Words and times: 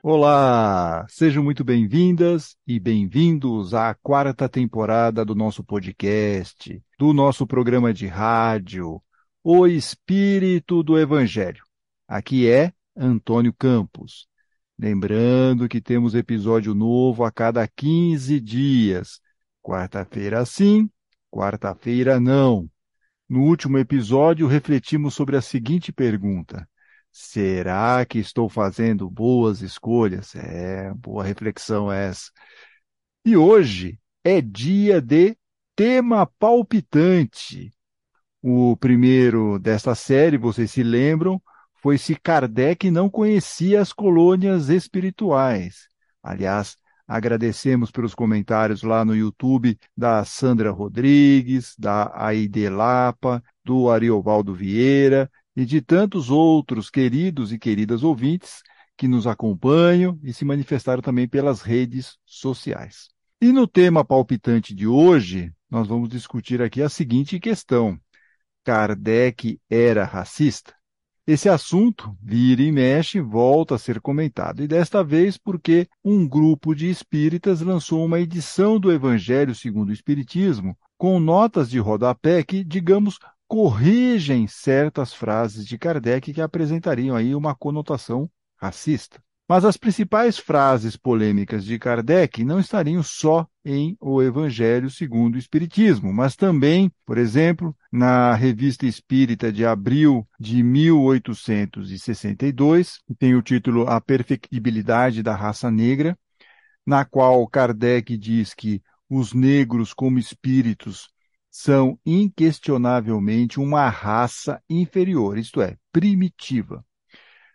Olá, 0.00 1.04
sejam 1.08 1.42
muito 1.42 1.64
bem-vindas 1.64 2.56
e 2.64 2.78
bem-vindos 2.78 3.74
à 3.74 3.92
quarta 3.94 4.48
temporada 4.48 5.24
do 5.24 5.34
nosso 5.34 5.64
podcast, 5.64 6.80
do 6.96 7.12
nosso 7.12 7.44
programa 7.46 7.92
de 7.92 8.06
rádio, 8.06 9.02
O 9.42 9.66
Espírito 9.66 10.84
do 10.84 10.96
Evangelho. 10.96 11.64
Aqui 12.06 12.48
é 12.48 12.72
Antônio 12.96 13.52
Campos. 13.52 14.28
Lembrando 14.78 15.68
que 15.68 15.80
temos 15.80 16.14
episódio 16.14 16.74
novo 16.74 17.24
a 17.24 17.32
cada 17.32 17.66
15 17.66 18.38
dias. 18.38 19.20
Quarta-feira 19.60 20.44
sim, 20.46 20.88
quarta-feira 21.28 22.20
não. 22.20 22.70
No 23.28 23.42
último 23.42 23.76
episódio, 23.78 24.46
refletimos 24.46 25.14
sobre 25.14 25.36
a 25.36 25.42
seguinte 25.42 25.92
pergunta: 25.92 26.68
Será 27.10 28.04
que 28.04 28.18
estou 28.18 28.48
fazendo 28.48 29.08
boas 29.10 29.60
escolhas? 29.60 30.34
É, 30.34 30.92
boa 30.94 31.24
reflexão 31.24 31.90
essa. 31.90 32.30
E 33.24 33.36
hoje 33.36 33.98
é 34.22 34.40
dia 34.40 35.00
de 35.00 35.36
tema 35.74 36.26
palpitante. 36.38 37.72
O 38.42 38.76
primeiro 38.76 39.58
desta 39.58 39.94
série, 39.94 40.38
vocês 40.38 40.70
se 40.70 40.82
lembram, 40.82 41.42
foi 41.82 41.98
se 41.98 42.14
Kardec 42.14 42.90
não 42.90 43.10
conhecia 43.10 43.80
as 43.80 43.92
colônias 43.92 44.68
espirituais. 44.68 45.88
Aliás, 46.22 46.76
agradecemos 47.06 47.90
pelos 47.90 48.14
comentários 48.14 48.82
lá 48.82 49.04
no 49.04 49.14
YouTube 49.14 49.78
da 49.96 50.24
Sandra 50.24 50.70
Rodrigues, 50.70 51.74
da 51.78 52.12
Aide 52.14 52.68
Lapa, 52.68 53.42
do 53.64 53.90
Ariovaldo 53.90 54.54
Vieira 54.54 55.30
e 55.58 55.66
de 55.66 55.80
tantos 55.80 56.30
outros 56.30 56.88
queridos 56.88 57.52
e 57.52 57.58
queridas 57.58 58.04
ouvintes 58.04 58.62
que 58.96 59.08
nos 59.08 59.26
acompanham 59.26 60.16
e 60.22 60.32
se 60.32 60.44
manifestaram 60.44 61.02
também 61.02 61.26
pelas 61.26 61.62
redes 61.62 62.16
sociais. 62.24 63.08
E 63.42 63.50
no 63.50 63.66
tema 63.66 64.04
palpitante 64.04 64.72
de 64.72 64.86
hoje, 64.86 65.52
nós 65.68 65.88
vamos 65.88 66.08
discutir 66.10 66.62
aqui 66.62 66.80
a 66.80 66.88
seguinte 66.88 67.40
questão: 67.40 67.98
Kardec 68.64 69.58
era 69.68 70.04
racista? 70.04 70.72
Esse 71.26 71.48
assunto, 71.48 72.16
vira 72.22 72.62
e 72.62 72.70
mexe, 72.70 73.20
volta 73.20 73.74
a 73.74 73.78
ser 73.78 74.00
comentado, 74.00 74.62
e 74.62 74.68
desta 74.68 75.02
vez 75.02 75.36
porque 75.36 75.88
um 76.04 76.26
grupo 76.26 76.72
de 76.72 76.88
espíritas 76.88 77.62
lançou 77.62 78.04
uma 78.04 78.20
edição 78.20 78.78
do 78.78 78.92
Evangelho 78.92 79.56
segundo 79.56 79.88
o 79.88 79.92
Espiritismo, 79.92 80.78
com 80.96 81.18
notas 81.18 81.68
de 81.68 81.80
rodapé 81.80 82.44
que, 82.44 82.62
digamos, 82.62 83.18
corrigem 83.48 84.46
certas 84.46 85.14
frases 85.14 85.66
de 85.66 85.78
Kardec 85.78 86.34
que 86.34 86.40
apresentariam 86.40 87.16
aí 87.16 87.34
uma 87.34 87.54
conotação 87.54 88.30
racista. 88.56 89.20
Mas 89.48 89.64
as 89.64 89.78
principais 89.78 90.36
frases 90.36 90.94
polêmicas 90.94 91.64
de 91.64 91.78
Kardec 91.78 92.44
não 92.44 92.60
estariam 92.60 93.02
só 93.02 93.48
em 93.64 93.96
O 93.98 94.22
Evangelho 94.22 94.90
segundo 94.90 95.36
o 95.36 95.38
Espiritismo, 95.38 96.12
mas 96.12 96.36
também, 96.36 96.92
por 97.06 97.16
exemplo, 97.16 97.74
na 97.90 98.34
Revista 98.34 98.84
Espírita 98.84 99.50
de 99.50 99.64
abril 99.64 100.28
de 100.38 100.62
1862, 100.62 102.98
que 103.06 103.14
tem 103.14 103.34
o 103.34 103.40
título 103.40 103.88
A 103.88 103.98
Perfectibilidade 104.02 105.22
da 105.22 105.34
Raça 105.34 105.70
Negra, 105.70 106.14
na 106.86 107.06
qual 107.06 107.48
Kardec 107.48 108.18
diz 108.18 108.52
que 108.52 108.82
os 109.08 109.32
negros, 109.32 109.94
como 109.94 110.18
espíritos, 110.18 111.08
são 111.60 111.98
inquestionavelmente 112.06 113.58
uma 113.58 113.88
raça 113.88 114.62
inferior, 114.70 115.36
isto 115.36 115.60
é, 115.60 115.76
primitiva. 115.90 116.86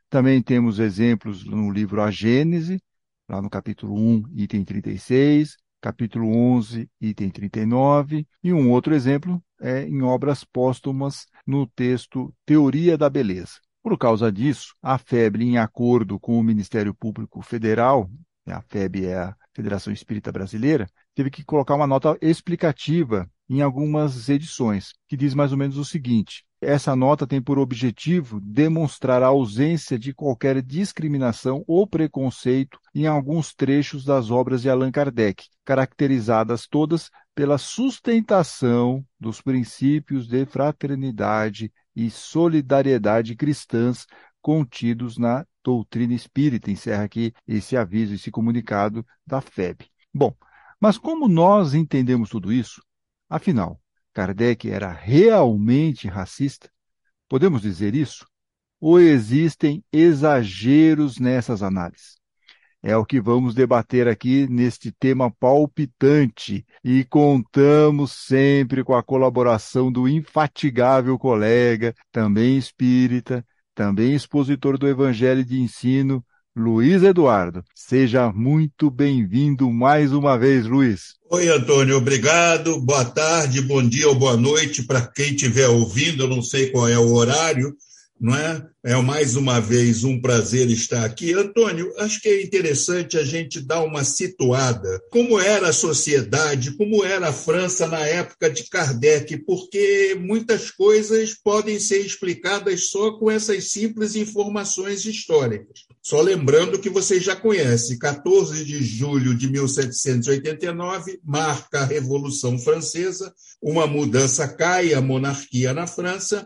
Também 0.09 0.41
temos 0.41 0.77
exemplos 0.77 1.45
no 1.45 1.71
livro 1.71 2.01
A 2.01 2.11
Gênese, 2.11 2.81
lá 3.29 3.41
no 3.41 3.49
capítulo 3.49 3.95
1, 3.95 4.23
item 4.33 4.65
36, 4.65 5.55
capítulo 5.79 6.27
11, 6.35 6.89
item 6.99 7.29
39, 7.29 8.27
e 8.43 8.51
um 8.51 8.71
outro 8.71 8.93
exemplo 8.93 9.41
é 9.61 9.83
em 9.83 10.01
obras 10.01 10.43
póstumas 10.43 11.25
no 11.47 11.65
texto 11.65 12.35
Teoria 12.45 12.97
da 12.97 13.09
Beleza. 13.09 13.53
Por 13.81 13.97
causa 13.97 14.29
disso, 14.29 14.75
a 14.81 14.97
FEB, 14.97 15.43
em 15.43 15.57
acordo 15.57 16.19
com 16.19 16.37
o 16.37 16.43
Ministério 16.43 16.93
Público 16.93 17.41
Federal, 17.41 18.11
a 18.45 18.61
FEB 18.63 19.05
é 19.05 19.17
a 19.17 19.35
Federação 19.55 19.93
Espírita 19.93 20.29
Brasileira, 20.29 20.89
teve 21.15 21.29
que 21.29 21.43
colocar 21.43 21.75
uma 21.75 21.87
nota 21.87 22.17
explicativa 22.21 23.29
em 23.49 23.61
algumas 23.61 24.29
edições, 24.29 24.93
que 25.07 25.17
diz 25.17 25.33
mais 25.33 25.51
ou 25.51 25.57
menos 25.57 25.77
o 25.77 25.85
seguinte: 25.85 26.45
essa 26.61 26.95
nota 26.95 27.27
tem 27.27 27.41
por 27.41 27.59
objetivo 27.59 28.39
demonstrar 28.41 29.21
a 29.21 29.27
ausência 29.27 29.99
de 29.99 30.13
qualquer 30.13 30.61
discriminação 30.61 31.63
ou 31.67 31.85
preconceito 31.85 32.79
em 32.95 33.05
alguns 33.05 33.53
trechos 33.53 34.05
das 34.05 34.31
obras 34.31 34.61
de 34.61 34.69
Allan 34.69 34.91
Kardec, 34.91 35.45
caracterizadas 35.65 36.65
todas 36.67 37.09
pela 37.35 37.57
sustentação 37.57 39.05
dos 39.19 39.41
princípios 39.41 40.27
de 40.27 40.45
fraternidade 40.45 41.71
e 41.95 42.09
solidariedade 42.09 43.35
cristãs 43.35 44.05
contidos 44.41 45.17
na 45.17 45.45
doutrina 45.63 46.13
espírita. 46.13 46.71
Encerra 46.71 47.03
aqui 47.03 47.33
esse 47.47 47.75
aviso, 47.75 48.13
esse 48.13 48.31
comunicado 48.31 49.05
da 49.25 49.41
FEB. 49.41 49.85
Bom, 50.13 50.35
mas 50.83 50.97
como 50.97 51.29
nós 51.29 51.73
entendemos 51.73 52.29
tudo 52.29 52.51
isso? 52.51 52.83
Afinal, 53.29 53.79
Kardec 54.11 54.69
era 54.69 54.91
realmente 54.91 56.09
racista? 56.09 56.69
Podemos 57.29 57.61
dizer 57.61 57.95
isso? 57.95 58.27
Ou 58.81 58.99
existem 58.99 59.81
exageros 59.93 61.19
nessas 61.19 61.63
análises? 61.63 62.17
É 62.81 62.97
o 62.97 63.05
que 63.05 63.21
vamos 63.21 63.55
debater 63.55 64.09
aqui 64.09 64.45
neste 64.49 64.91
tema 64.91 65.31
palpitante 65.31 66.65
e 66.83 67.05
contamos 67.05 68.11
sempre 68.11 68.83
com 68.83 68.93
a 68.93 69.01
colaboração 69.01 69.89
do 69.89 70.05
infatigável 70.05 71.17
colega, 71.17 71.95
também 72.11 72.57
espírita, 72.57 73.41
também 73.73 74.13
expositor 74.13 74.77
do 74.77 74.85
Evangelho 74.85 75.45
de 75.45 75.61
Ensino, 75.61 76.21
Luiz 76.55 77.01
Eduardo. 77.01 77.63
Seja 77.73 78.31
muito 78.31 78.91
bem-vindo 78.91 79.71
mais 79.71 80.13
uma 80.13 80.37
vez, 80.37 80.67
Luiz. 80.67 81.15
Oi, 81.31 81.49
Antônio, 81.49 81.97
obrigado. 81.97 82.79
Boa 82.79 83.03
tarde, 83.03 83.59
bom 83.59 83.81
dia 83.81 84.07
ou 84.07 84.13
boa 84.13 84.37
noite 84.37 84.83
para 84.83 85.01
quem 85.01 85.33
estiver 85.33 85.67
ouvindo. 85.67 86.27
Não 86.27 86.43
sei 86.43 86.69
qual 86.69 86.87
é 86.87 86.97
o 86.97 87.11
horário, 87.13 87.75
não 88.19 88.35
é? 88.35 88.65
É 88.85 88.95
mais 89.01 89.35
uma 89.35 89.61
vez 89.61 90.03
um 90.03 90.19
prazer 90.19 90.69
estar 90.69 91.05
aqui. 91.05 91.33
Antônio, 91.33 91.93
acho 91.99 92.21
que 92.21 92.27
é 92.27 92.43
interessante 92.43 93.17
a 93.17 93.23
gente 93.23 93.61
dar 93.61 93.81
uma 93.81 94.03
situada. 94.03 95.01
Como 95.09 95.39
era 95.39 95.69
a 95.69 95.73
sociedade, 95.73 96.75
como 96.75 97.03
era 97.03 97.29
a 97.29 97.33
França 97.33 97.87
na 97.87 97.99
época 97.99 98.49
de 98.49 98.69
Kardec, 98.69 99.37
porque 99.45 100.17
muitas 100.19 100.69
coisas 100.69 101.33
podem 101.33 101.79
ser 101.79 101.99
explicadas 101.99 102.89
só 102.89 103.11
com 103.17 103.31
essas 103.31 103.71
simples 103.71 104.15
informações 104.15 105.05
históricas. 105.05 105.85
Só 106.01 106.21
lembrando 106.21 106.79
que 106.79 106.89
vocês 106.89 107.23
já 107.23 107.35
conhecem, 107.35 107.97
14 107.97 108.65
de 108.65 108.83
julho 108.83 109.33
de 109.33 109.49
1789 109.49 111.19
marca 111.23 111.79
a 111.79 111.85
Revolução 111.85 112.59
Francesa, 112.59 113.33
uma 113.61 113.87
mudança 113.87 114.45
cai 114.45 114.93
a 114.93 115.01
monarquia 115.01 115.73
na 115.73 115.87
França 115.87 116.45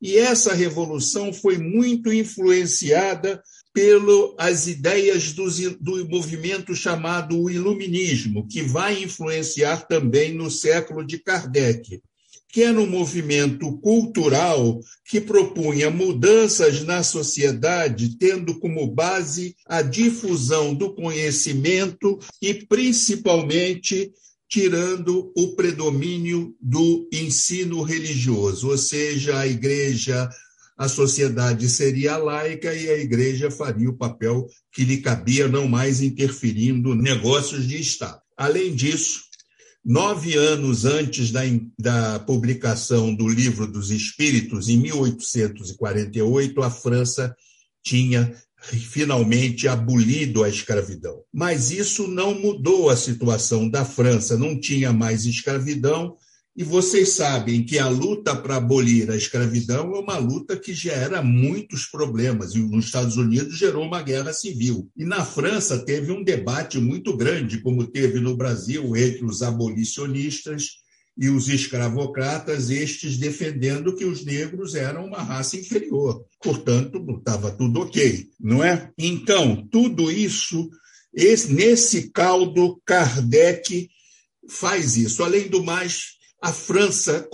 e 0.00 0.16
essa 0.16 0.54
revolução 0.54 1.32
foi 1.32 1.58
muito 1.58 2.12
influenciada 2.12 3.42
pelas 3.72 4.66
ideias 4.66 5.32
do, 5.32 5.48
do 5.78 6.08
movimento 6.08 6.74
chamado 6.74 7.50
Iluminismo, 7.50 8.46
que 8.48 8.62
vai 8.62 9.02
influenciar 9.02 9.86
também 9.86 10.32
no 10.32 10.50
século 10.50 11.04
de 11.04 11.18
Kardec, 11.18 12.00
que 12.50 12.62
era 12.62 12.80
um 12.80 12.86
movimento 12.86 13.78
cultural 13.78 14.80
que 15.04 15.20
propunha 15.20 15.90
mudanças 15.90 16.82
na 16.82 17.02
sociedade, 17.02 18.16
tendo 18.18 18.58
como 18.58 18.86
base 18.86 19.54
a 19.66 19.82
difusão 19.82 20.74
do 20.74 20.94
conhecimento 20.94 22.18
e, 22.40 22.54
principalmente, 22.54 24.12
tirando 24.48 25.30
o 25.36 25.54
predomínio 25.54 26.56
do 26.60 27.06
ensino 27.12 27.82
religioso, 27.82 28.68
ou 28.70 28.78
seja, 28.78 29.38
a 29.38 29.46
igreja, 29.46 30.28
a 30.76 30.88
sociedade 30.88 31.68
seria 31.68 32.16
laica 32.16 32.74
e 32.74 32.88
a 32.88 32.96
igreja 32.96 33.50
faria 33.50 33.90
o 33.90 33.96
papel 33.96 34.46
que 34.72 34.84
lhe 34.84 34.98
cabia, 34.98 35.46
não 35.48 35.68
mais 35.68 36.00
interferindo 36.00 36.94
negócios 36.94 37.68
de 37.68 37.78
Estado. 37.78 38.22
Além 38.36 38.74
disso, 38.74 39.20
nove 39.84 40.34
anos 40.34 40.86
antes 40.86 41.30
da, 41.30 41.42
da 41.78 42.18
publicação 42.20 43.14
do 43.14 43.28
Livro 43.28 43.66
dos 43.66 43.90
Espíritos, 43.90 44.68
em 44.68 44.78
1848, 44.78 46.62
a 46.62 46.70
França 46.70 47.36
tinha 47.82 48.34
finalmente 48.60 49.68
abolido 49.68 50.42
a 50.42 50.48
escravidão. 50.48 51.22
Mas 51.32 51.70
isso 51.70 52.06
não 52.08 52.34
mudou 52.34 52.90
a 52.90 52.96
situação 52.96 53.68
da 53.68 53.84
França, 53.84 54.36
não 54.36 54.58
tinha 54.58 54.92
mais 54.92 55.24
escravidão 55.24 56.16
E 56.58 56.64
vocês 56.64 57.10
sabem 57.10 57.64
que 57.64 57.78
a 57.78 57.88
luta 57.88 58.34
para 58.34 58.56
abolir 58.56 59.08
a 59.12 59.16
escravidão 59.16 59.94
é 59.94 59.98
uma 60.00 60.18
luta 60.18 60.56
que 60.56 60.74
gera 60.74 61.22
muitos 61.22 61.86
problemas. 61.86 62.52
E 62.52 62.58
nos 62.58 62.86
Estados 62.86 63.16
Unidos 63.16 63.56
gerou 63.56 63.84
uma 63.84 64.02
guerra 64.02 64.32
civil. 64.32 64.90
E 64.96 65.04
na 65.04 65.24
França 65.24 65.78
teve 65.78 66.10
um 66.10 66.24
debate 66.24 66.80
muito 66.80 67.16
grande, 67.16 67.60
como 67.60 67.86
teve 67.86 68.18
no 68.18 68.36
Brasil, 68.36 68.96
entre 68.96 69.24
os 69.24 69.40
abolicionistas 69.40 70.78
e 71.18 71.28
os 71.28 71.48
escravocratas, 71.48 72.70
estes 72.70 73.18
defendendo 73.18 73.96
que 73.96 74.04
os 74.04 74.24
negros 74.24 74.76
eram 74.76 75.06
uma 75.06 75.20
raça 75.20 75.56
inferior. 75.56 76.24
Portanto, 76.40 77.04
estava 77.18 77.50
tudo 77.50 77.80
ok, 77.80 78.28
não 78.38 78.62
é? 78.62 78.92
Então, 78.96 79.66
tudo 79.68 80.12
isso, 80.12 80.70
esse, 81.12 81.52
nesse 81.52 82.10
caldo, 82.10 82.80
Kardec 82.86 83.90
faz 84.48 84.96
isso. 84.96 85.24
Além 85.24 85.48
do 85.48 85.64
mais, 85.64 86.18
a 86.40 86.52
França, 86.52 87.28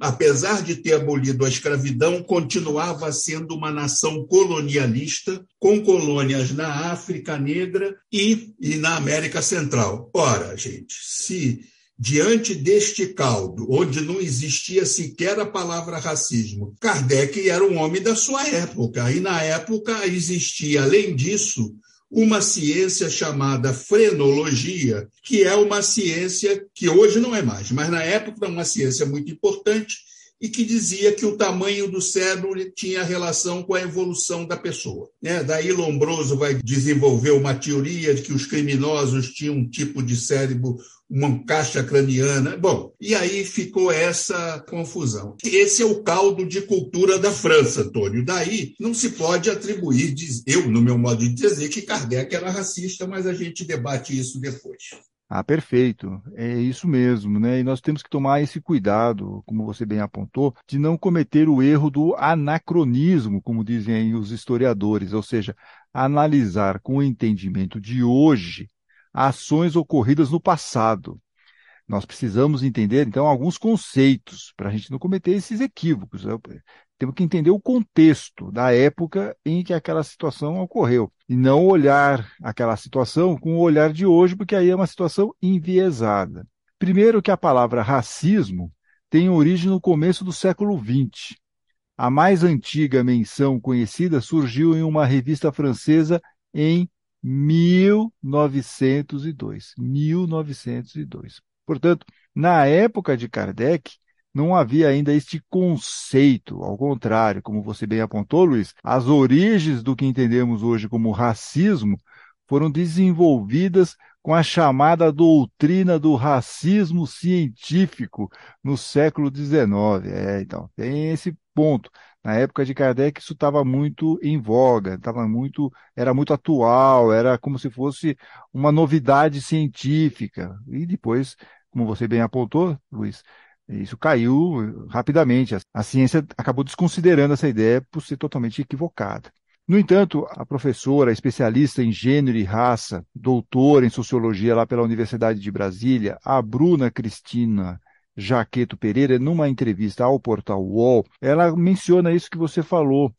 apesar 0.00 0.62
de 0.62 0.76
ter 0.76 0.92
abolido 0.92 1.46
a 1.46 1.48
escravidão, 1.48 2.22
continuava 2.22 3.10
sendo 3.10 3.54
uma 3.54 3.72
nação 3.72 4.26
colonialista, 4.26 5.42
com 5.58 5.80
colônias 5.82 6.52
na 6.52 6.92
África 6.92 7.38
Negra 7.38 7.96
e, 8.12 8.52
e 8.60 8.76
na 8.76 8.96
América 8.96 9.40
Central. 9.40 10.10
Ora, 10.14 10.54
gente, 10.58 10.94
se 11.00 11.64
diante 12.02 12.54
deste 12.54 13.08
caldo, 13.08 13.66
onde 13.70 14.00
não 14.00 14.18
existia 14.22 14.86
sequer 14.86 15.38
a 15.38 15.44
palavra 15.44 15.98
racismo, 15.98 16.74
Kardec 16.80 17.46
era 17.46 17.62
um 17.62 17.76
homem 17.76 18.00
da 18.00 18.16
sua 18.16 18.48
época, 18.48 19.12
e 19.12 19.20
na 19.20 19.42
época 19.42 20.06
existia, 20.06 20.82
além 20.82 21.14
disso, 21.14 21.74
uma 22.10 22.40
ciência 22.40 23.10
chamada 23.10 23.74
frenologia, 23.74 25.06
que 25.22 25.44
é 25.44 25.54
uma 25.54 25.82
ciência 25.82 26.64
que 26.74 26.88
hoje 26.88 27.20
não 27.20 27.36
é 27.36 27.42
mais, 27.42 27.70
mas 27.70 27.90
na 27.90 28.02
época 28.02 28.46
era 28.46 28.50
uma 28.52 28.64
ciência 28.64 29.04
muito 29.04 29.30
importante 29.30 29.98
e 30.40 30.48
que 30.48 30.64
dizia 30.64 31.12
que 31.12 31.26
o 31.26 31.36
tamanho 31.36 31.90
do 31.90 32.00
cérebro 32.00 32.54
tinha 32.72 33.02
relação 33.02 33.62
com 33.62 33.74
a 33.74 33.82
evolução 33.82 34.46
da 34.46 34.56
pessoa. 34.56 35.08
Né? 35.22 35.44
Daí 35.44 35.70
Lombroso 35.70 36.36
vai 36.36 36.54
desenvolver 36.54 37.32
uma 37.32 37.54
teoria 37.54 38.14
de 38.14 38.22
que 38.22 38.32
os 38.32 38.46
criminosos 38.46 39.32
tinham 39.32 39.56
um 39.56 39.68
tipo 39.68 40.02
de 40.02 40.16
cérebro 40.16 40.76
uma 41.10 41.44
caixa 41.44 41.82
craniana. 41.82 42.56
Bom, 42.56 42.94
e 43.00 43.16
aí 43.16 43.44
ficou 43.44 43.90
essa 43.90 44.64
confusão. 44.68 45.36
Esse 45.44 45.82
é 45.82 45.84
o 45.84 46.04
caldo 46.04 46.46
de 46.46 46.62
cultura 46.62 47.18
da 47.18 47.32
França, 47.32 47.82
Antônio. 47.82 48.24
Daí 48.24 48.74
não 48.78 48.94
se 48.94 49.10
pode 49.10 49.50
atribuir, 49.50 50.14
eu, 50.46 50.70
no 50.70 50.80
meu 50.80 50.96
modo 50.96 51.18
de 51.18 51.34
dizer, 51.34 51.68
que 51.68 51.82
Kardec 51.82 52.32
era 52.34 52.50
racista, 52.50 53.06
mas 53.08 53.26
a 53.26 53.34
gente 53.34 53.64
debate 53.64 54.16
isso 54.16 54.40
depois. 54.40 54.78
Ah, 55.32 55.44
perfeito. 55.44 56.20
É 56.34 56.54
isso 56.58 56.88
mesmo, 56.88 57.38
né? 57.38 57.60
E 57.60 57.62
nós 57.62 57.80
temos 57.80 58.02
que 58.02 58.10
tomar 58.10 58.40
esse 58.42 58.60
cuidado, 58.60 59.42
como 59.46 59.64
você 59.64 59.86
bem 59.86 60.00
apontou, 60.00 60.56
de 60.66 60.76
não 60.76 60.98
cometer 60.98 61.48
o 61.48 61.62
erro 61.62 61.88
do 61.88 62.16
anacronismo, 62.16 63.40
como 63.40 63.62
dizem 63.64 64.12
os 64.14 64.32
historiadores, 64.32 65.12
ou 65.12 65.22
seja, 65.22 65.54
analisar 65.94 66.80
com 66.80 66.96
o 66.96 67.02
entendimento 67.02 67.80
de 67.80 68.02
hoje 68.02 68.68
ações 69.14 69.76
ocorridas 69.76 70.30
no 70.32 70.40
passado. 70.40 71.20
Nós 71.88 72.04
precisamos 72.06 72.62
entender, 72.62 73.06
então, 73.06 73.26
alguns 73.26 73.58
conceitos 73.58 74.52
para 74.56 74.68
a 74.68 74.72
gente 74.72 74.90
não 74.90 74.98
cometer 74.98 75.32
esses 75.32 75.60
equívocos. 75.60 76.24
Temos 77.00 77.14
que 77.14 77.24
entender 77.24 77.50
o 77.50 77.58
contexto 77.58 78.52
da 78.52 78.74
época 78.74 79.34
em 79.42 79.64
que 79.64 79.72
aquela 79.72 80.04
situação 80.04 80.60
ocorreu 80.60 81.10
e 81.26 81.34
não 81.34 81.66
olhar 81.66 82.30
aquela 82.42 82.76
situação 82.76 83.38
com 83.38 83.56
o 83.56 83.60
olhar 83.60 83.90
de 83.90 84.04
hoje, 84.04 84.36
porque 84.36 84.54
aí 84.54 84.68
é 84.68 84.76
uma 84.76 84.86
situação 84.86 85.34
enviesada. 85.40 86.46
Primeiro, 86.78 87.22
que 87.22 87.30
a 87.30 87.38
palavra 87.38 87.80
racismo 87.80 88.70
tem 89.08 89.30
origem 89.30 89.70
no 89.70 89.80
começo 89.80 90.22
do 90.22 90.30
século 90.30 90.78
XX. 90.78 91.36
A 91.96 92.10
mais 92.10 92.44
antiga 92.44 93.02
menção 93.02 93.58
conhecida 93.58 94.20
surgiu 94.20 94.76
em 94.76 94.82
uma 94.82 95.06
revista 95.06 95.50
francesa 95.50 96.20
em 96.52 96.86
1902. 97.22 99.72
1902. 99.78 101.40
Portanto, 101.64 102.04
na 102.34 102.66
época 102.66 103.16
de 103.16 103.26
Kardec, 103.26 103.90
não 104.34 104.54
havia 104.54 104.88
ainda 104.88 105.12
este 105.12 105.42
conceito. 105.50 106.62
Ao 106.62 106.76
contrário, 106.76 107.42
como 107.42 107.62
você 107.62 107.86
bem 107.86 108.00
apontou, 108.00 108.44
Luiz, 108.44 108.74
as 108.82 109.06
origens 109.06 109.82
do 109.82 109.96
que 109.96 110.06
entendemos 110.06 110.62
hoje 110.62 110.88
como 110.88 111.10
racismo 111.10 111.98
foram 112.48 112.70
desenvolvidas 112.70 113.96
com 114.22 114.34
a 114.34 114.42
chamada 114.42 115.10
doutrina 115.12 115.98
do 115.98 116.14
racismo 116.14 117.06
científico 117.06 118.30
no 118.62 118.76
século 118.76 119.30
XIX. 119.30 120.04
É, 120.06 120.40
então, 120.42 120.70
tem 120.76 121.10
esse 121.10 121.36
ponto. 121.54 121.90
Na 122.22 122.34
época 122.34 122.64
de 122.66 122.74
Kardec, 122.74 123.20
isso 123.20 123.32
estava 123.32 123.64
muito 123.64 124.18
em 124.22 124.38
voga, 124.38 124.94
estava 124.94 125.26
muito, 125.26 125.72
era 125.96 126.12
muito 126.12 126.34
atual, 126.34 127.12
era 127.12 127.38
como 127.38 127.58
se 127.58 127.70
fosse 127.70 128.16
uma 128.52 128.70
novidade 128.70 129.40
científica. 129.40 130.54
E 130.68 130.84
depois, 130.84 131.34
como 131.70 131.86
você 131.86 132.06
bem 132.06 132.20
apontou, 132.20 132.78
Luiz, 132.92 133.22
isso 133.70 133.96
caiu 133.96 134.86
rapidamente. 134.88 135.56
A 135.72 135.82
ciência 135.82 136.24
acabou 136.36 136.64
desconsiderando 136.64 137.34
essa 137.34 137.48
ideia 137.48 137.80
por 137.90 138.02
ser 138.02 138.16
totalmente 138.16 138.62
equivocada. 138.62 139.30
No 139.66 139.78
entanto, 139.78 140.26
a 140.30 140.44
professora, 140.44 141.12
especialista 141.12 141.82
em 141.82 141.92
gênero 141.92 142.36
e 142.36 142.42
raça, 142.42 143.04
doutora 143.14 143.86
em 143.86 143.90
sociologia 143.90 144.54
lá 144.54 144.66
pela 144.66 144.82
Universidade 144.82 145.38
de 145.38 145.50
Brasília, 145.50 146.18
a 146.24 146.42
Bruna 146.42 146.90
Cristina 146.90 147.80
Jaqueto 148.16 148.76
Pereira, 148.76 149.18
numa 149.18 149.48
entrevista 149.48 150.04
ao 150.04 150.18
portal 150.18 150.60
UOL, 150.60 151.04
ela 151.20 151.54
menciona 151.54 152.12
isso 152.12 152.28
que 152.28 152.36
você 152.36 152.62
falou, 152.62 153.14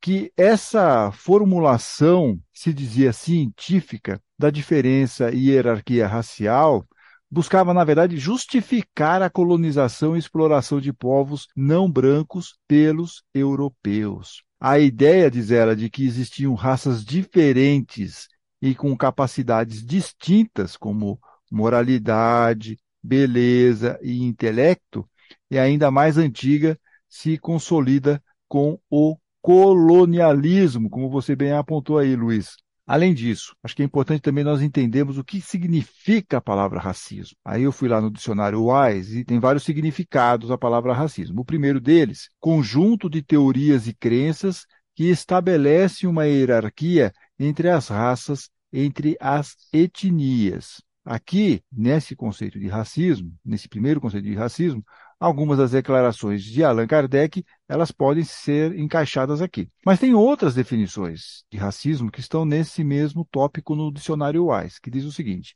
que 0.00 0.32
essa 0.36 1.10
formulação, 1.10 2.38
se 2.52 2.72
dizia 2.72 3.12
científica, 3.12 4.20
da 4.38 4.50
diferença 4.50 5.32
e 5.32 5.48
hierarquia 5.48 6.06
racial, 6.06 6.86
buscava, 7.30 7.74
na 7.74 7.84
verdade, 7.84 8.16
justificar 8.16 9.22
a 9.22 9.30
colonização 9.30 10.16
e 10.16 10.18
exploração 10.18 10.80
de 10.80 10.92
povos 10.92 11.46
não 11.56 11.90
brancos 11.90 12.56
pelos 12.66 13.22
europeus. 13.34 14.42
A 14.60 14.78
ideia, 14.78 15.30
diz 15.30 15.50
ela, 15.50 15.76
de 15.76 15.90
que 15.90 16.04
existiam 16.04 16.54
raças 16.54 17.04
diferentes 17.04 18.28
e 18.60 18.74
com 18.74 18.96
capacidades 18.96 19.84
distintas, 19.84 20.76
como 20.76 21.20
moralidade, 21.50 22.78
beleza 23.02 23.98
e 24.02 24.22
intelecto, 24.22 25.08
e 25.50 25.58
ainda 25.58 25.90
mais 25.90 26.16
antiga, 26.16 26.78
se 27.08 27.38
consolida 27.38 28.22
com 28.48 28.78
o 28.90 29.16
colonialismo, 29.40 30.90
como 30.90 31.08
você 31.08 31.36
bem 31.36 31.52
apontou 31.52 31.98
aí, 31.98 32.16
Luiz. 32.16 32.56
Além 32.86 33.12
disso, 33.12 33.56
acho 33.64 33.74
que 33.74 33.82
é 33.82 33.84
importante 33.84 34.20
também 34.20 34.44
nós 34.44 34.62
entendermos 34.62 35.18
o 35.18 35.24
que 35.24 35.40
significa 35.40 36.36
a 36.36 36.40
palavra 36.40 36.78
racismo. 36.78 37.36
Aí 37.44 37.64
eu 37.64 37.72
fui 37.72 37.88
lá 37.88 38.00
no 38.00 38.12
dicionário 38.12 38.68
Wise 38.68 39.18
e 39.18 39.24
tem 39.24 39.40
vários 39.40 39.64
significados 39.64 40.52
a 40.52 40.58
palavra 40.58 40.92
racismo. 40.92 41.40
O 41.40 41.44
primeiro 41.44 41.80
deles, 41.80 42.30
conjunto 42.38 43.10
de 43.10 43.22
teorias 43.22 43.88
e 43.88 43.94
crenças 43.94 44.66
que 44.94 45.10
estabelece 45.10 46.06
uma 46.06 46.26
hierarquia 46.26 47.12
entre 47.36 47.68
as 47.68 47.88
raças, 47.88 48.50
entre 48.72 49.16
as 49.20 49.56
etnias. 49.72 50.80
Aqui, 51.04 51.62
nesse 51.70 52.14
conceito 52.14 52.58
de 52.58 52.68
racismo, 52.68 53.32
nesse 53.44 53.68
primeiro 53.68 54.00
conceito 54.00 54.24
de 54.24 54.34
racismo, 54.34 54.84
algumas 55.18 55.58
das 55.58 55.70
declarações 55.70 56.42
de 56.42 56.62
Allan 56.62 56.86
Kardec, 56.86 57.44
elas 57.68 57.90
podem 57.90 58.24
ser 58.24 58.78
encaixadas 58.78 59.40
aqui. 59.40 59.70
Mas 59.84 59.98
tem 59.98 60.14
outras 60.14 60.54
definições 60.54 61.44
de 61.50 61.58
racismo 61.58 62.10
que 62.10 62.20
estão 62.20 62.44
nesse 62.44 62.84
mesmo 62.84 63.26
tópico 63.30 63.74
no 63.74 63.92
dicionário 63.92 64.48
Wise, 64.48 64.80
que 64.80 64.90
diz 64.90 65.04
o 65.04 65.12
seguinte: 65.12 65.54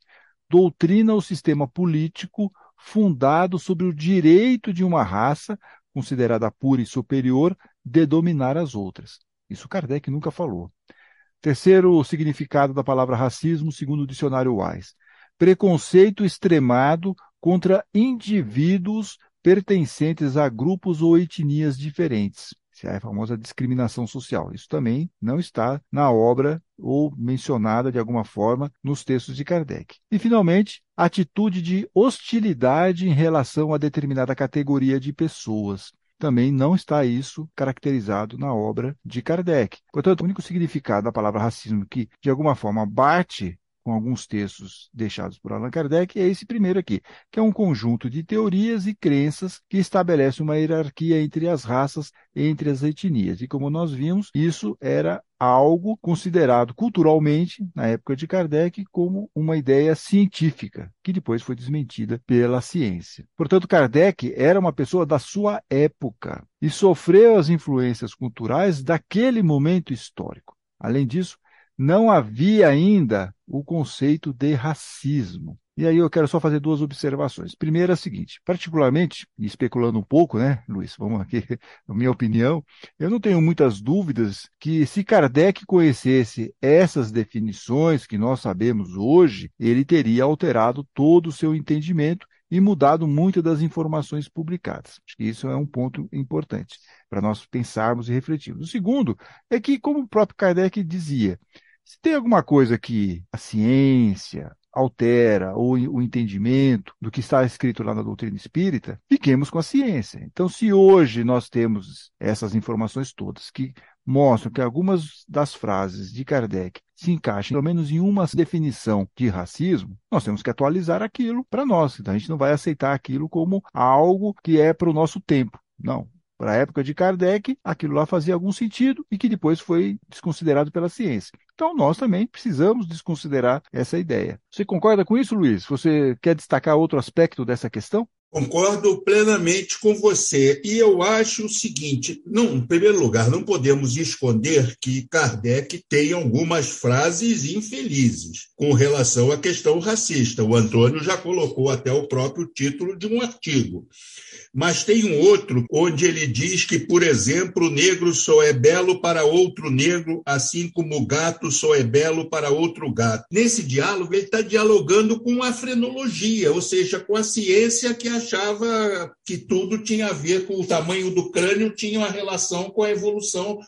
doutrina 0.49 1.14
ou 1.14 1.21
sistema 1.21 1.69
político 1.69 2.50
fundado 2.79 3.59
sobre 3.59 3.87
o 3.87 3.95
direito 3.95 4.73
de 4.73 4.83
uma 4.83 5.02
raça, 5.02 5.59
considerada 5.93 6.50
pura 6.50 6.81
e 6.81 6.87
superior, 6.87 7.57
de 7.85 8.07
dominar 8.07 8.57
as 8.57 8.75
outras. 8.75 9.19
Isso 9.49 9.69
Kardec 9.69 10.11
nunca 10.11 10.31
falou. 10.31 10.71
Terceiro 11.40 12.02
significado 12.05 12.73
da 12.73 12.85
palavra 12.85 13.17
racismo, 13.17 13.73
segundo 13.73 14.02
o 14.02 14.07
dicionário 14.07 14.57
Wise 14.57 14.95
preconceito 15.40 16.23
extremado 16.23 17.17
contra 17.40 17.83
indivíduos 17.95 19.17
pertencentes 19.42 20.37
a 20.37 20.49
grupos 20.49 21.02
ou 21.02 21.18
etnias 21.18 21.78
diferentes. 21.78 22.54
Essa 22.73 22.94
é 22.94 22.97
a 22.97 23.00
famosa 23.00 23.37
discriminação 23.37 24.06
social. 24.06 24.52
Isso 24.54 24.66
também 24.68 25.11
não 25.20 25.38
está 25.38 25.80
na 25.92 26.11
obra 26.11 26.62
ou 26.78 27.14
mencionada 27.16 27.92
de 27.92 27.99
alguma 27.99 28.25
forma 28.25 28.73
nos 28.82 29.04
textos 29.04 29.37
de 29.37 29.44
Kardec. 29.44 29.97
E, 30.11 30.18
finalmente, 30.18 30.82
atitude 30.97 31.61
de 31.61 31.88
hostilidade 31.94 33.06
em 33.06 33.12
relação 33.12 33.75
a 33.75 33.78
determinada 33.78 34.35
categoria 34.35 34.99
de 34.99 35.12
pessoas. 35.12 35.92
Também 36.18 36.52
não 36.52 36.75
está 36.75 37.04
isso 37.04 37.49
caracterizado 37.54 38.38
na 38.38 38.54
obra 38.54 38.97
de 39.04 39.23
Kardec. 39.23 39.78
Portanto, 39.92 40.20
o 40.20 40.25
único 40.25 40.42
significado 40.42 41.04
da 41.04 41.12
palavra 41.12 41.40
racismo 41.40 41.87
que, 41.87 42.09
de 42.23 42.30
alguma 42.30 42.54
forma, 42.54 42.87
bate 42.87 43.59
com 43.90 43.94
alguns 43.94 44.25
textos 44.25 44.88
deixados 44.94 45.37
por 45.37 45.52
Allan 45.52 45.68
Kardec 45.68 46.16
é 46.16 46.28
esse 46.28 46.47
primeiro 46.47 46.78
aqui, 46.78 47.00
que 47.28 47.40
é 47.40 47.42
um 47.42 47.50
conjunto 47.50 48.09
de 48.09 48.23
teorias 48.23 48.87
e 48.87 48.94
crenças 48.94 49.61
que 49.68 49.78
estabelece 49.78 50.40
uma 50.40 50.56
hierarquia 50.56 51.20
entre 51.20 51.49
as 51.49 51.64
raças, 51.64 52.12
entre 52.32 52.70
as 52.70 52.85
etnias. 52.85 53.40
E 53.40 53.49
como 53.49 53.68
nós 53.68 53.92
vimos, 53.92 54.30
isso 54.32 54.78
era 54.80 55.20
algo 55.40 55.97
considerado 55.97 56.73
culturalmente, 56.73 57.66
na 57.75 57.88
época 57.88 58.14
de 58.14 58.28
Kardec, 58.28 58.85
como 58.92 59.28
uma 59.35 59.56
ideia 59.56 59.97
científica, 59.97 60.88
que 61.02 61.12
depois 61.12 61.42
foi 61.42 61.56
desmentida 61.56 62.23
pela 62.25 62.61
ciência. 62.61 63.26
Portanto, 63.37 63.66
Kardec 63.66 64.32
era 64.37 64.61
uma 64.61 64.73
pessoa 64.73 65.04
da 65.04 65.18
sua 65.18 65.61
época 65.68 66.47
e 66.62 66.70
sofreu 66.70 67.37
as 67.37 67.49
influências 67.49 68.14
culturais 68.14 68.85
daquele 68.85 69.42
momento 69.42 69.92
histórico. 69.92 70.56
Além 70.78 71.04
disso, 71.09 71.37
não 71.80 72.11
havia 72.11 72.68
ainda 72.68 73.35
o 73.50 73.64
conceito 73.64 74.33
de 74.33 74.54
racismo. 74.54 75.59
E 75.76 75.87
aí 75.87 75.97
eu 75.97 76.09
quero 76.09 76.28
só 76.28 76.38
fazer 76.38 76.61
duas 76.61 76.80
observações. 76.80 77.54
Primeira 77.54 77.92
é 77.92 77.95
a 77.95 77.97
seguinte, 77.97 78.40
particularmente, 78.45 79.26
especulando 79.38 79.99
um 79.99 80.02
pouco, 80.02 80.38
né, 80.38 80.62
Luiz, 80.69 80.95
vamos 80.97 81.21
aqui, 81.21 81.42
na 81.88 81.95
minha 81.95 82.11
opinião, 82.11 82.64
eu 82.99 83.11
não 83.11 83.19
tenho 83.19 83.40
muitas 83.40 83.80
dúvidas 83.80 84.49
que 84.59 84.87
se 84.87 85.02
Kardec 85.02 85.64
conhecesse 85.66 86.54
essas 86.61 87.11
definições 87.11 88.07
que 88.07 88.19
nós 88.19 88.40
sabemos 88.40 88.95
hoje, 88.95 89.50
ele 89.59 89.85
teria 89.85 90.25
alterado 90.25 90.87
todo 90.95 91.28
o 91.28 91.33
seu 91.33 91.54
entendimento 91.54 92.26
e 92.50 92.61
mudado 92.61 93.07
muitas 93.07 93.42
das 93.42 93.61
informações 93.62 94.28
publicadas. 94.28 95.00
Acho 95.07 95.16
que 95.16 95.25
isso 95.25 95.49
é 95.49 95.57
um 95.57 95.66
ponto 95.66 96.09
importante 96.12 96.78
para 97.09 97.23
nós 97.23 97.47
pensarmos 97.47 98.09
e 98.09 98.12
refletirmos. 98.12 98.69
O 98.69 98.71
segundo 98.71 99.16
é 99.49 99.61
que, 99.61 99.78
como 99.78 100.00
o 100.00 100.09
próprio 100.09 100.37
Kardec 100.37 100.83
dizia, 100.83 101.38
se 101.84 101.99
tem 102.00 102.14
alguma 102.14 102.42
coisa 102.42 102.78
que 102.78 103.22
a 103.32 103.38
ciência, 103.38 104.54
altera 104.72 105.54
ou 105.54 105.72
o 105.72 106.00
entendimento 106.00 106.94
do 107.00 107.10
que 107.10 107.20
está 107.20 107.44
escrito 107.44 107.82
lá 107.82 107.94
na 107.94 108.02
doutrina 108.02 108.37
espírita, 108.37 109.00
fiquemos 109.08 109.50
com 109.50 109.58
a 109.58 109.62
ciência. 109.62 110.20
Então, 110.25 110.49
se 110.49 110.72
hoje 110.72 111.25
nós 111.25 111.49
temos 111.49 112.12
essas 112.18 112.54
informações 112.54 113.12
todas 113.12 113.50
que 113.50 113.75
mostram 114.06 114.52
que 114.52 114.60
algumas 114.60 115.25
das 115.28 115.54
frases 115.54 116.12
de 116.12 116.25
Kardec 116.25 116.80
se 116.94 117.10
encaixam, 117.10 117.54
pelo 117.54 117.62
menos 117.62 117.90
em 117.90 118.00
uma 118.00 118.26
definição 118.26 119.08
de 119.16 119.28
racismo, 119.28 119.96
nós 120.10 120.25
temos 120.25 120.42
que 120.42 120.50
atualizar 120.50 121.02
aquilo 121.02 121.44
para 121.44 121.66
nós. 121.66 121.99
Então, 121.99 122.14
a 122.14 122.18
gente 122.18 122.30
não 122.30 122.38
vai 122.38 122.52
aceitar 122.52 122.94
aquilo 122.94 123.28
como 123.28 123.62
algo 123.72 124.34
que 124.42 124.60
é 124.60 124.72
para 124.72 124.90
o 124.90 124.94
nosso 124.94 125.20
tempo. 125.20 125.58
Não, 125.78 126.08
para 126.40 126.52
a 126.52 126.56
época 126.56 126.82
de 126.82 126.94
Kardec, 126.94 127.58
aquilo 127.62 127.94
lá 127.94 128.06
fazia 128.06 128.32
algum 128.32 128.50
sentido 128.50 129.04
e 129.10 129.18
que 129.18 129.28
depois 129.28 129.60
foi 129.60 129.99
desconsiderado 130.08 130.72
pela 130.72 130.88
ciência. 130.88 131.32
Então, 131.61 131.75
nós 131.75 131.99
também 131.99 132.26
precisamos 132.26 132.87
desconsiderar 132.88 133.62
essa 133.71 133.99
ideia. 133.99 134.40
Você 134.50 134.64
concorda 134.64 135.05
com 135.05 135.19
isso, 135.19 135.35
Luiz? 135.35 135.67
Você 135.67 136.17
quer 136.23 136.35
destacar 136.35 136.75
outro 136.75 136.99
aspecto 136.99 137.45
dessa 137.45 137.69
questão? 137.69 138.09
Concordo 138.30 139.02
plenamente 139.02 139.76
com 139.80 139.92
você. 139.96 140.62
E 140.64 140.78
eu 140.78 141.02
acho 141.02 141.46
o 141.46 141.49
seguinte: 141.49 142.22
não, 142.25 142.56
em 142.56 142.64
primeiro 142.64 143.00
lugar, 143.00 143.28
não 143.28 143.42
podemos 143.42 143.96
esconder 143.96 144.76
que 144.80 145.08
Kardec 145.08 145.82
tem 145.88 146.12
algumas 146.12 146.68
frases 146.68 147.44
infelizes 147.44 148.46
com 148.54 148.72
relação 148.72 149.32
à 149.32 149.37
questão 149.37 149.80
racista. 149.80 150.44
O 150.44 150.54
Antônio 150.54 151.02
já 151.02 151.16
colocou 151.16 151.70
até 151.70 151.90
o 151.90 152.06
próprio 152.06 152.46
título 152.46 152.96
de 152.96 153.08
um 153.08 153.20
artigo. 153.20 153.88
Mas 154.52 154.82
tem 154.82 155.04
um 155.04 155.20
outro 155.20 155.64
onde 155.70 156.06
ele 156.06 156.26
diz 156.26 156.64
que, 156.64 156.78
por 156.78 157.04
exemplo, 157.04 157.68
o 157.68 157.70
negro 157.70 158.12
só 158.12 158.42
é 158.42 158.52
belo 158.52 159.00
para 159.00 159.25
outro 159.25 159.70
negro, 159.70 160.22
assim 160.26 160.68
como 160.68 160.96
o 160.96 161.06
gato 161.06 161.52
só 161.52 161.75
é 161.75 161.84
belo 161.84 162.28
para 162.28 162.50
outro 162.50 162.92
gato. 162.92 163.25
Nesse 163.30 163.62
diálogo, 163.62 164.12
ele 164.12 164.25
está 164.25 164.40
dialogando 164.40 165.20
com 165.20 165.40
a 165.42 165.52
frenologia, 165.52 166.52
ou 166.52 166.60
seja, 166.60 166.99
com 166.99 167.16
a 167.16 167.22
ciência 167.22 167.94
que 167.94 168.08
achava 168.20 169.12
que 169.24 169.38
tudo 169.38 169.82
tinha 169.82 170.08
a 170.08 170.12
ver 170.12 170.46
com 170.46 170.60
o 170.60 170.66
tamanho 170.66 171.10
do 171.14 171.30
crânio, 171.30 171.74
tinha 171.74 171.98
uma 171.98 172.10
relação 172.10 172.70
com 172.70 172.82
a 172.82 172.90
evolução 172.90 173.58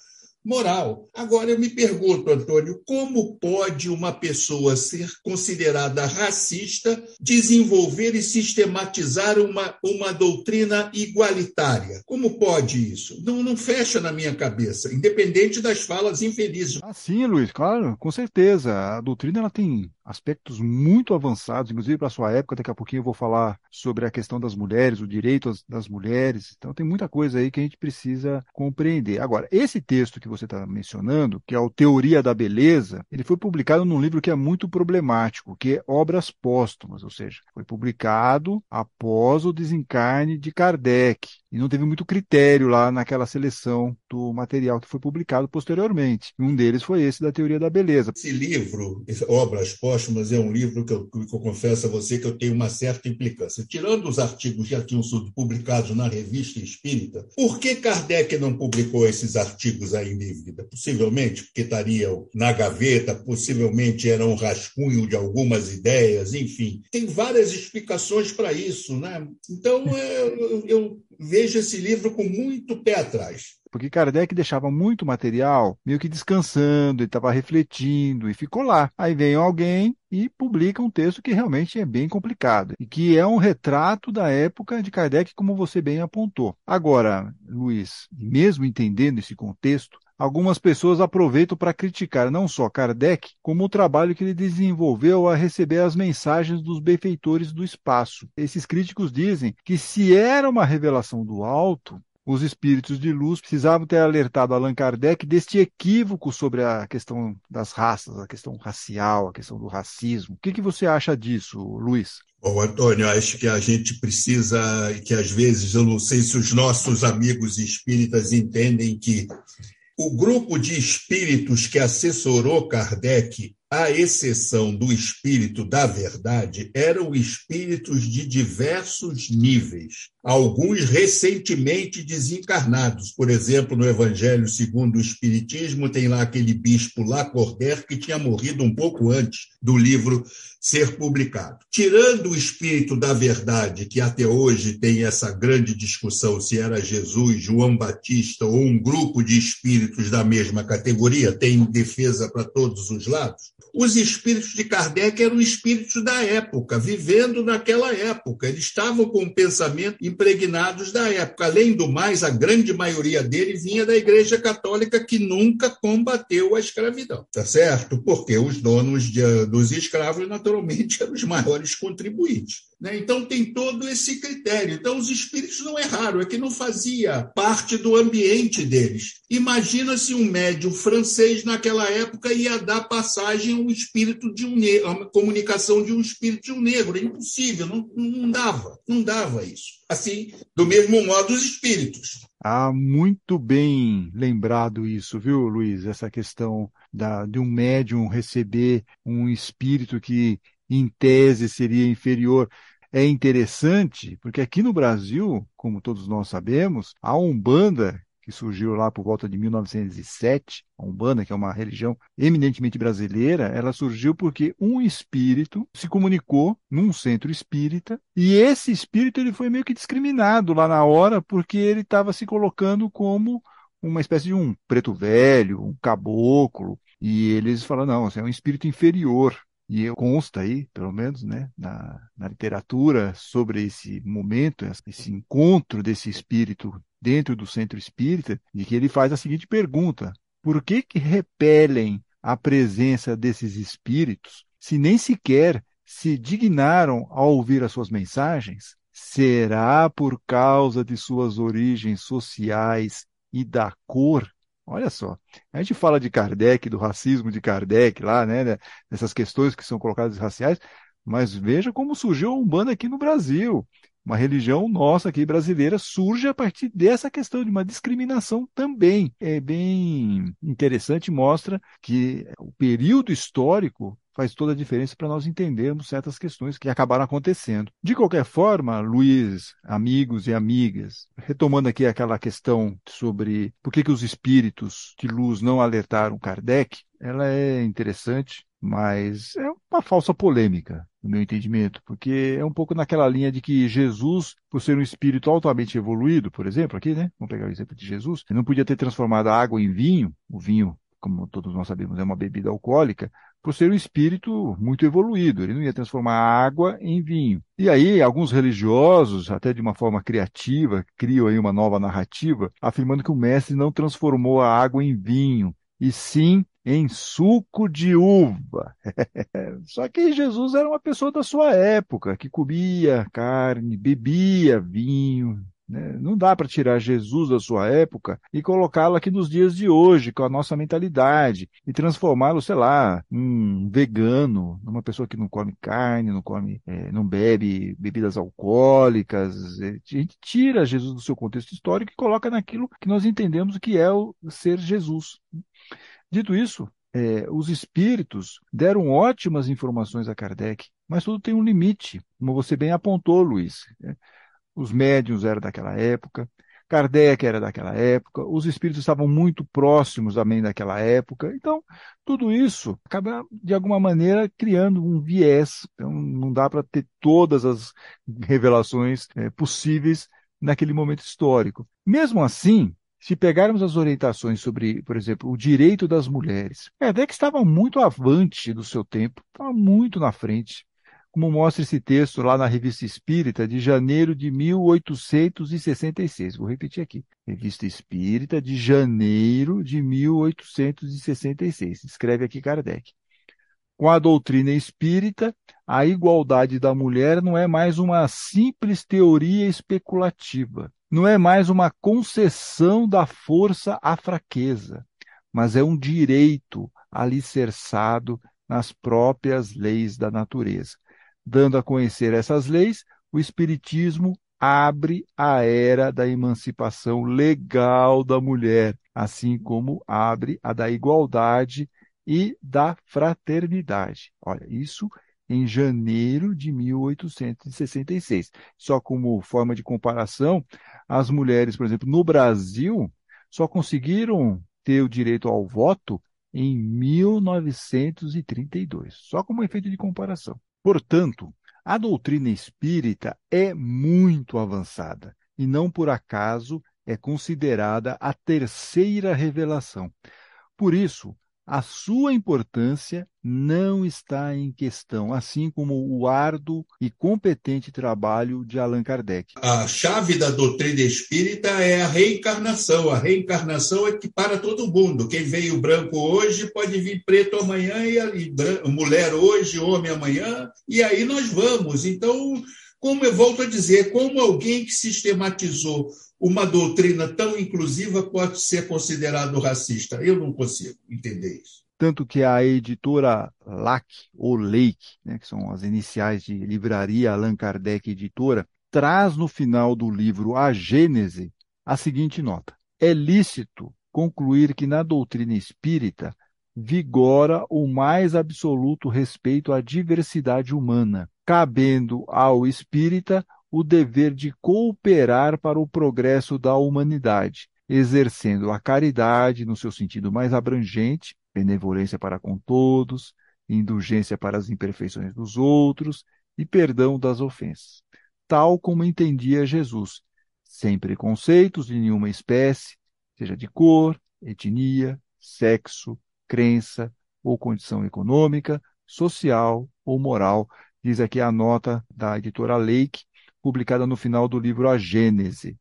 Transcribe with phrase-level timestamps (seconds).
[0.45, 1.09] moral.
[1.15, 9.39] Agora eu me pergunto, Antônio, como pode uma pessoa ser considerada racista, desenvolver e sistematizar
[9.39, 12.03] uma, uma doutrina igualitária?
[12.05, 13.23] Como pode isso?
[13.25, 16.81] Não, não fecha na minha cabeça, independente das falas infelizes.
[16.83, 18.97] Ah, sim, Luiz, claro, com certeza.
[18.97, 22.57] A doutrina ela tem aspectos muito avançados, inclusive para a sua época.
[22.57, 26.55] Daqui a pouquinho eu vou falar sobre a questão das mulheres, o direito das mulheres.
[26.57, 29.21] Então, tem muita coisa aí que a gente precisa compreender.
[29.21, 33.37] Agora, esse texto que você está mencionando, que é o Teoria da Beleza, ele foi
[33.37, 38.63] publicado num livro que é muito problemático, que é Obras Póstumas, ou seja, foi publicado
[38.71, 44.81] após o desencarne de Kardec e não teve muito critério lá naquela seleção do material
[44.81, 46.33] que foi publicado posteriormente.
[46.39, 48.11] Um deles foi esse da teoria da beleza.
[48.17, 49.92] Esse livro, Obras Póstumas,
[50.33, 53.09] é um livro que eu, que eu confesso a você que eu tenho uma certa
[53.09, 53.65] implicância.
[53.69, 58.57] Tirando os artigos que já tinham sido publicados na revista Espírita, por que Kardec não
[58.57, 60.65] publicou esses artigos aí em dívida?
[60.65, 66.83] Possivelmente porque estariam na gaveta, possivelmente era um rascunho de algumas ideias, enfim.
[66.91, 69.27] Tem várias explicações para isso, né?
[69.51, 73.62] Então, eu, eu vejo esse livro com muito pé atrás.
[73.73, 78.93] Porque Kardec deixava muito material meio que descansando, ele estava refletindo e ficou lá.
[78.99, 83.27] Aí vem alguém e publica um texto que realmente é bem complicado e que é
[83.27, 86.55] um retrato da época de Kardec, como você bem apontou.
[86.67, 93.65] Agora, Luiz, mesmo entendendo esse contexto, algumas pessoas aproveitam para criticar não só Kardec, como
[93.65, 98.29] o trabalho que ele desenvolveu a receber as mensagens dos benfeitores do espaço.
[98.37, 103.87] Esses críticos dizem que se era uma revelação do alto, os espíritos de luz precisavam
[103.87, 109.33] ter alertado Allan Kardec deste equívoco sobre a questão das raças, a questão racial, a
[109.33, 110.35] questão do racismo.
[110.37, 112.21] O que, que você acha disso, Luiz?
[112.41, 114.61] Bom, Antônio, acho que a gente precisa,
[115.05, 119.27] que às vezes, eu não sei se os nossos amigos espíritas entendem que
[119.99, 128.03] o grupo de espíritos que assessorou Kardec, à exceção do espírito da verdade, eram espíritos
[128.03, 133.13] de diversos níveis, alguns recentemente desencarnados.
[133.13, 138.63] Por exemplo, no Evangelho segundo o Espiritismo, tem lá aquele bispo Lacordaire que tinha morrido
[138.63, 140.23] um pouco antes do livro
[140.61, 141.59] ser publicado.
[141.73, 147.43] Tirando o espírito da verdade, que até hoje tem essa grande discussão se era Jesus,
[147.43, 153.07] João Batista ou um grupo de espíritos da mesma categoria, tem defesa para todos os
[153.07, 153.53] lados.
[153.75, 158.47] Os espíritos de Kardec eram espíritos da época, vivendo naquela época.
[158.47, 161.47] Eles estavam com o pensamento impregnados da época.
[161.47, 166.61] Além do mais, a grande maioria dele vinha da Igreja Católica, que nunca combateu a
[166.61, 167.27] escravidão.
[167.33, 168.03] Tá certo?
[168.03, 172.72] Porque os donos de, dos escravos, naturalmente, eram os maiores contribuintes.
[172.83, 172.99] Né?
[172.99, 174.75] Então, tem todo esse critério.
[174.75, 179.21] Então, os espíritos não raro, é que não fazia parte do ambiente deles.
[179.31, 184.91] Imagina se um médium francês, naquela época, ia dar passagem ao espírito de um negro,
[184.91, 186.99] a comunicação de um espírito de um negro.
[186.99, 189.83] É impossível, não, não dava, não dava isso.
[189.89, 192.27] Assim, do mesmo modo, os espíritos.
[192.45, 195.87] Ah, muito bem lembrado isso, viu, Luiz?
[195.87, 200.41] Essa questão da, de um médium receber um espírito que,
[200.79, 202.49] em tese, seria inferior.
[202.93, 208.91] É interessante porque aqui no Brasil, como todos nós sabemos, a Umbanda, que surgiu lá
[208.91, 214.55] por volta de 1907, a Umbanda, que é uma religião eminentemente brasileira, ela surgiu porque
[214.61, 220.55] um espírito se comunicou num centro espírita e esse espírito ele foi meio que discriminado
[220.55, 223.43] lá na hora porque ele estava se colocando como
[223.83, 228.29] uma espécie de um preto velho, um caboclo, e eles falaram, não, você é um
[228.29, 229.37] espírito inferior
[229.69, 236.11] e consta aí, pelo menos, né, na, na literatura sobre esse momento, esse encontro desse
[236.11, 240.99] espírito dentro do centro espírita, de que ele faz a seguinte pergunta: por que que
[240.99, 248.77] repelem a presença desses espíritos se nem sequer se dignaram a ouvir as suas mensagens?
[248.93, 254.31] Será por causa de suas origens sociais e da cor
[254.67, 255.19] Olha só,
[255.53, 258.57] a gente fala de Kardec, do racismo de Kardec lá, né,
[258.91, 260.59] dessas questões que são colocadas raciais,
[261.05, 263.67] mas veja como surgiu a Umbanda aqui no Brasil.
[264.05, 269.15] Uma religião nossa aqui brasileira surge a partir dessa questão de uma discriminação também.
[269.21, 275.89] É bem interessante, mostra que o período histórico faz toda a diferença para nós entendermos
[275.89, 277.73] certas questões que acabaram acontecendo.
[277.83, 283.91] De qualquer forma, Luiz, amigos e amigas, retomando aqui aquela questão sobre por que, que
[283.91, 290.87] os espíritos de luz não alertaram Kardec, ela é interessante, mas é uma falsa polêmica,
[291.03, 294.83] no meu entendimento, porque é um pouco naquela linha de que Jesus, por ser um
[294.83, 297.11] espírito altamente evoluído, por exemplo, aqui, né?
[297.19, 300.15] Vamos pegar o exemplo de Jesus, ele não podia ter transformado a água em vinho,
[300.31, 303.11] o vinho como todos nós sabemos, é uma bebida alcoólica,
[303.43, 305.43] por ser um espírito muito evoluído.
[305.43, 307.43] Ele não ia transformar água em vinho.
[307.59, 313.03] E aí, alguns religiosos, até de uma forma criativa, criam aí uma nova narrativa, afirmando
[313.03, 318.75] que o mestre não transformou a água em vinho, e sim em suco de uva.
[319.67, 325.97] Só que Jesus era uma pessoa da sua época, que comia carne, bebia vinho, né?
[325.99, 330.13] Não dá para tirar Jesus da sua época e colocá-lo aqui nos dias de hoje,
[330.13, 335.55] com a nossa mentalidade, e transformá-lo, sei lá, um vegano, numa pessoa que não come
[335.63, 339.35] carne, não come, é, não bebe bebidas alcoólicas.
[339.63, 343.79] A gente tira Jesus do seu contexto histórico e coloca naquilo que nós entendemos que
[343.79, 345.21] é o ser Jesus.
[346.13, 352.01] Dito isso, é, os espíritos deram ótimas informações a Kardec, mas tudo tem um limite,
[352.19, 353.65] como você bem apontou, Luiz.
[353.81, 353.97] Né?
[354.55, 356.29] os médiuns eram daquela época,
[356.69, 361.31] Kardec era daquela época, os espíritos estavam muito próximos também daquela época.
[361.35, 361.63] Então,
[362.05, 365.67] tudo isso acaba, de alguma maneira, criando um viés.
[365.75, 367.73] Então, não dá para ter todas as
[368.27, 370.09] revelações é, possíveis
[370.41, 371.69] naquele momento histórico.
[371.85, 377.45] Mesmo assim, se pegarmos as orientações sobre, por exemplo, o direito das mulheres, Kardec estava
[377.45, 380.65] muito avante do seu tempo, estava muito na frente
[381.13, 386.39] como mostra esse texto lá na Revista Espírita de janeiro de 1866.
[386.39, 387.05] Vou repetir aqui.
[387.27, 391.85] Revista Espírita de janeiro de 1866.
[391.85, 392.95] Escreve aqui Kardec.
[393.77, 395.37] Com a doutrina espírita,
[395.67, 401.71] a igualdade da mulher não é mais uma simples teoria especulativa, não é mais uma
[401.81, 404.87] concessão da força à fraqueza,
[405.33, 410.77] mas é um direito alicerçado nas próprias leis da natureza.
[411.25, 418.79] Dando a conhecer essas leis, o Espiritismo abre a era da emancipação legal da mulher,
[418.95, 421.71] assim como abre a da igualdade
[422.07, 424.13] e da fraternidade.
[424.21, 424.91] Olha, isso
[425.33, 428.31] em janeiro de 1866.
[428.59, 430.45] Só como forma de comparação,
[430.89, 432.93] as mulheres, por exemplo, no Brasil,
[433.31, 436.03] só conseguiram ter o direito ao voto
[436.35, 440.39] em 1932, só como efeito de comparação.
[440.63, 449.15] Portanto, a doutrina espírita é muito avançada e não por acaso é considerada a terceira
[449.15, 449.93] revelação.
[450.57, 451.17] Por isso,
[451.47, 458.59] a sua importância não está em questão, assim como o árduo e competente trabalho de
[458.59, 459.35] Allan Kardec.
[459.37, 462.91] A chave da doutrina espírita é a reencarnação.
[462.91, 465.09] A reencarnação é que para todo mundo.
[465.09, 468.33] Quem veio branco hoje pode vir preto amanhã e
[468.69, 471.85] mulher hoje, homem amanhã, e aí nós vamos.
[471.85, 472.43] Então,
[472.83, 478.67] como eu volto a dizer, como alguém que sistematizou uma doutrina tão inclusiva pode ser
[478.67, 480.03] considerado racista?
[480.03, 481.63] Eu não consigo entender isso.
[481.79, 487.37] Tanto que a editora LAC, ou Lake, né, que são as iniciais de Livraria Allan
[487.37, 491.33] Kardec Editora, traz no final do livro A Gênese
[491.65, 496.13] a seguinte nota: É lícito concluir que na doutrina espírita
[496.55, 505.39] vigora o mais absoluto respeito à diversidade humana, cabendo ao espírita o dever de cooperar
[505.39, 512.19] para o progresso da humanidade, exercendo a caridade no seu sentido mais abrangente, benevolência para
[512.19, 513.15] com todos,
[513.49, 516.05] indulgência para as imperfeições dos outros
[516.37, 517.83] e perdão das ofensas,
[518.27, 520.03] tal como entendia Jesus,
[520.45, 522.77] sem preconceitos de nenhuma espécie,
[523.17, 530.49] seja de cor, etnia, sexo, crença ou condição econômica, social ou moral,
[530.83, 533.05] diz aqui a nota da editora Lake,
[533.41, 535.57] publicada no final do livro A Gênese.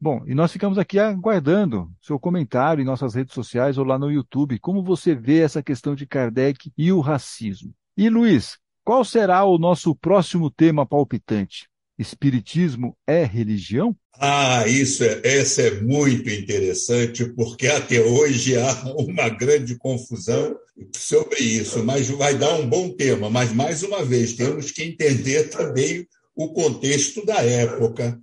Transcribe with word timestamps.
Bom, 0.00 0.22
e 0.26 0.34
nós 0.34 0.52
ficamos 0.52 0.76
aqui 0.76 0.98
aguardando 0.98 1.90
seu 2.00 2.18
comentário 2.18 2.82
em 2.82 2.84
nossas 2.84 3.14
redes 3.14 3.32
sociais 3.32 3.78
ou 3.78 3.84
lá 3.84 3.98
no 3.98 4.10
YouTube. 4.10 4.58
Como 4.58 4.82
você 4.82 5.14
vê 5.14 5.40
essa 5.40 5.62
questão 5.62 5.94
de 5.94 6.06
Kardec 6.06 6.70
e 6.76 6.92
o 6.92 7.00
racismo? 7.00 7.72
E 7.96 8.10
Luiz, 8.10 8.58
qual 8.84 9.04
será 9.04 9.44
o 9.44 9.56
nosso 9.56 9.94
próximo 9.94 10.50
tema 10.50 10.84
palpitante? 10.84 11.68
Espiritismo 11.98 12.96
é 13.06 13.24
religião? 13.24 13.96
Ah, 14.18 14.66
isso 14.66 15.02
é, 15.04 15.20
essa 15.24 15.62
é 15.62 15.80
muito 15.80 16.28
interessante, 16.30 17.24
porque 17.34 17.66
até 17.66 18.00
hoje 18.00 18.56
há 18.56 18.72
uma 18.96 19.28
grande 19.28 19.76
confusão 19.76 20.56
sobre 20.96 21.40
isso, 21.40 21.84
mas 21.84 22.08
vai 22.08 22.34
dar 22.36 22.54
um 22.54 22.68
bom 22.68 22.90
tema. 22.90 23.28
Mas, 23.30 23.52
mais 23.52 23.82
uma 23.82 24.04
vez, 24.04 24.34
temos 24.34 24.70
que 24.70 24.84
entender 24.84 25.50
também 25.50 26.06
o 26.34 26.52
contexto 26.52 27.24
da 27.24 27.42
época, 27.42 28.18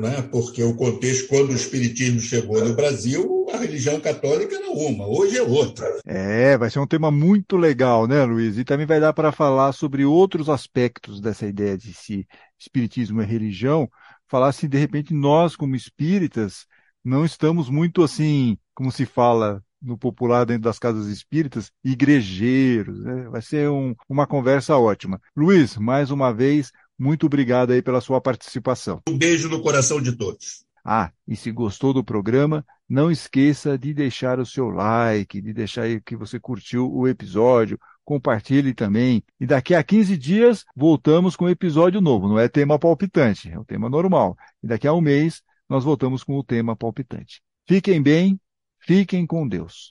né? 0.00 0.22
porque 0.30 0.62
o 0.62 0.74
contexto, 0.76 1.28
quando 1.28 1.50
o 1.50 1.56
Espiritismo 1.56 2.20
chegou 2.20 2.64
no 2.64 2.74
Brasil, 2.74 3.46
a 3.52 3.56
religião 3.58 3.98
católica 4.00 4.54
era 4.54 4.70
uma, 4.70 5.06
hoje 5.06 5.38
é 5.38 5.42
outra. 5.42 5.86
É, 6.04 6.56
vai 6.56 6.70
ser 6.70 6.78
um 6.78 6.86
tema 6.86 7.10
muito 7.10 7.56
legal, 7.56 8.06
né, 8.06 8.24
Luiz? 8.24 8.58
E 8.58 8.64
também 8.64 8.86
vai 8.86 9.00
dar 9.00 9.12
para 9.12 9.32
falar 9.32 9.72
sobre 9.72 10.04
outros 10.04 10.48
aspectos 10.48 11.20
dessa 11.20 11.46
ideia 11.46 11.76
de 11.76 11.92
se 11.92 12.26
Espiritismo 12.58 13.20
é 13.20 13.24
religião, 13.24 13.88
falar 14.26 14.52
se 14.52 14.66
de 14.68 14.78
repente 14.78 15.14
nós, 15.14 15.56
como 15.56 15.76
espíritas, 15.76 16.66
não 17.04 17.24
estamos 17.24 17.70
muito 17.70 18.02
assim, 18.02 18.58
como 18.74 18.90
se 18.90 19.06
fala 19.06 19.62
no 19.80 19.96
popular 19.96 20.44
dentro 20.44 20.62
das 20.64 20.78
casas 20.78 21.06
espíritas, 21.06 21.70
igrejeiros. 21.84 23.00
Né? 23.00 23.28
Vai 23.28 23.42
ser 23.42 23.70
um, 23.70 23.94
uma 24.08 24.26
conversa 24.26 24.76
ótima. 24.76 25.20
Luiz, 25.36 25.76
mais 25.76 26.10
uma 26.10 26.32
vez, 26.32 26.72
muito 26.98 27.26
obrigado 27.26 27.72
aí 27.72 27.80
pela 27.80 28.00
sua 28.00 28.20
participação. 28.20 29.00
Um 29.08 29.16
beijo 29.16 29.48
no 29.48 29.62
coração 29.62 30.00
de 30.00 30.12
todos. 30.16 30.66
Ah, 30.84 31.12
e 31.26 31.36
se 31.36 31.50
gostou 31.50 31.92
do 31.92 32.02
programa, 32.02 32.64
não 32.88 33.10
esqueça 33.10 33.76
de 33.76 33.92
deixar 33.92 34.38
o 34.38 34.46
seu 34.46 34.70
like, 34.70 35.40
de 35.40 35.52
deixar 35.52 35.82
aí 35.82 36.00
que 36.00 36.16
você 36.16 36.40
curtiu 36.40 36.90
o 36.90 37.06
episódio, 37.06 37.78
compartilhe 38.08 38.72
também. 38.72 39.22
E 39.38 39.46
daqui 39.46 39.74
a 39.74 39.82
15 39.82 40.16
dias 40.16 40.64
voltamos 40.74 41.36
com 41.36 41.44
um 41.44 41.50
episódio 41.50 42.00
novo. 42.00 42.26
Não 42.26 42.38
é 42.38 42.48
tema 42.48 42.78
palpitante, 42.78 43.50
é 43.50 43.58
o 43.58 43.64
tema 43.66 43.90
normal. 43.90 44.34
E 44.62 44.66
daqui 44.66 44.88
a 44.88 44.94
um 44.94 45.00
mês 45.02 45.42
nós 45.68 45.84
voltamos 45.84 46.24
com 46.24 46.38
o 46.38 46.42
tema 46.42 46.74
palpitante. 46.74 47.42
Fiquem 47.68 48.02
bem, 48.02 48.40
fiquem 48.80 49.26
com 49.26 49.46
Deus. 49.46 49.90